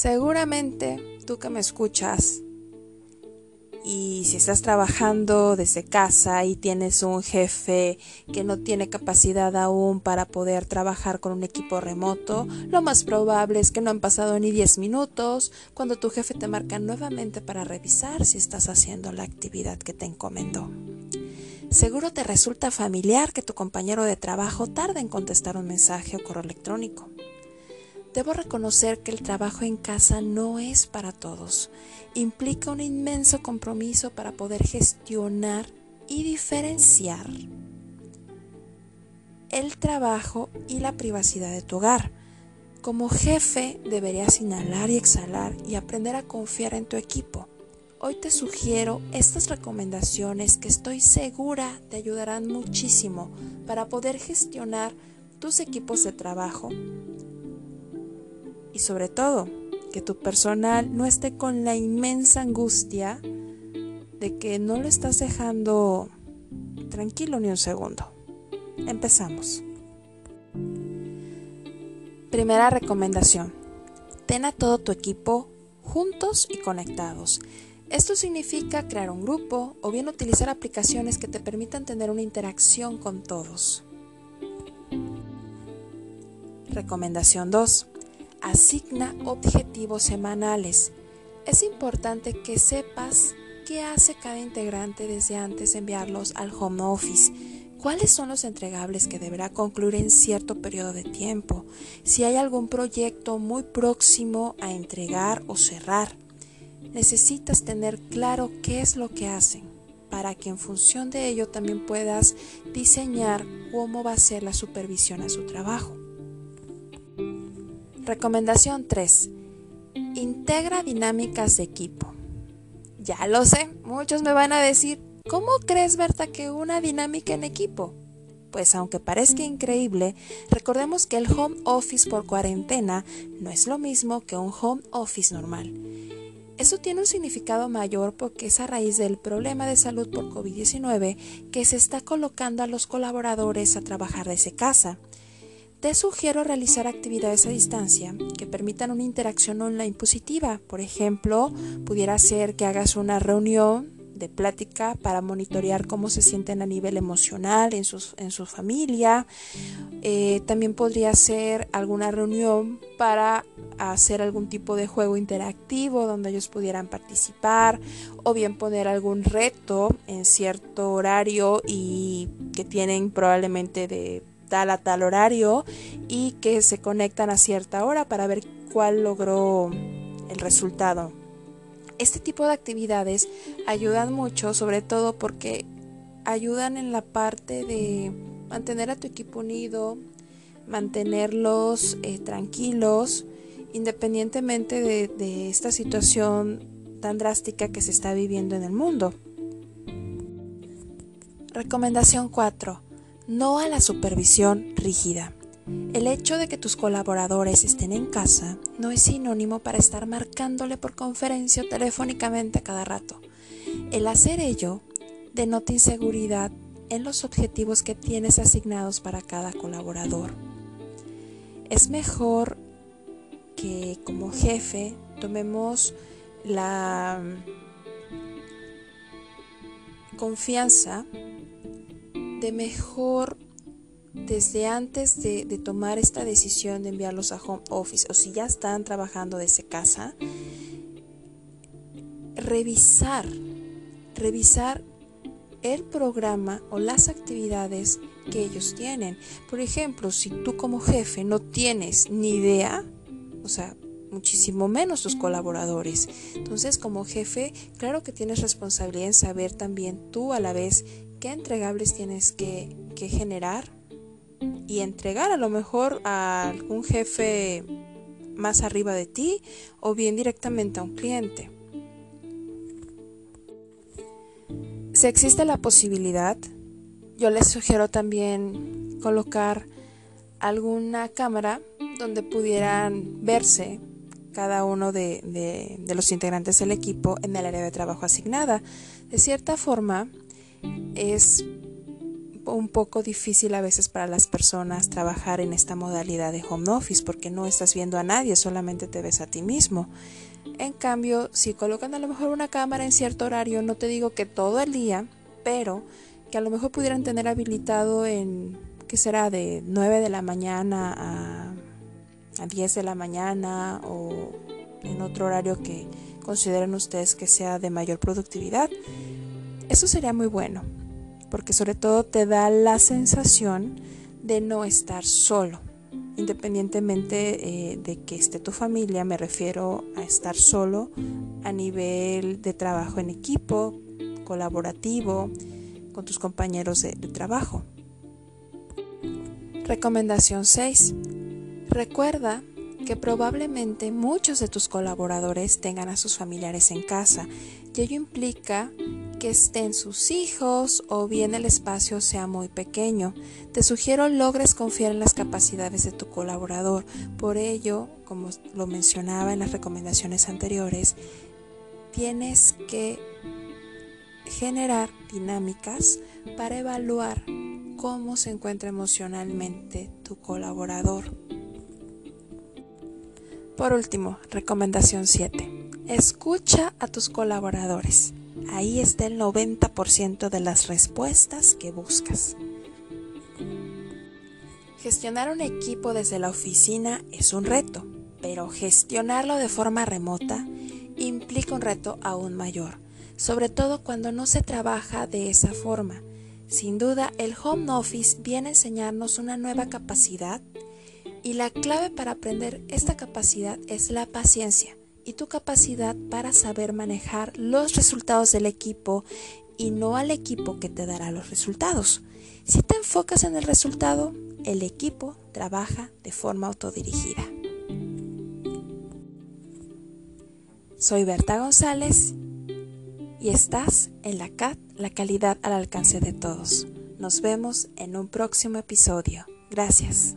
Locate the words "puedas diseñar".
111.86-113.46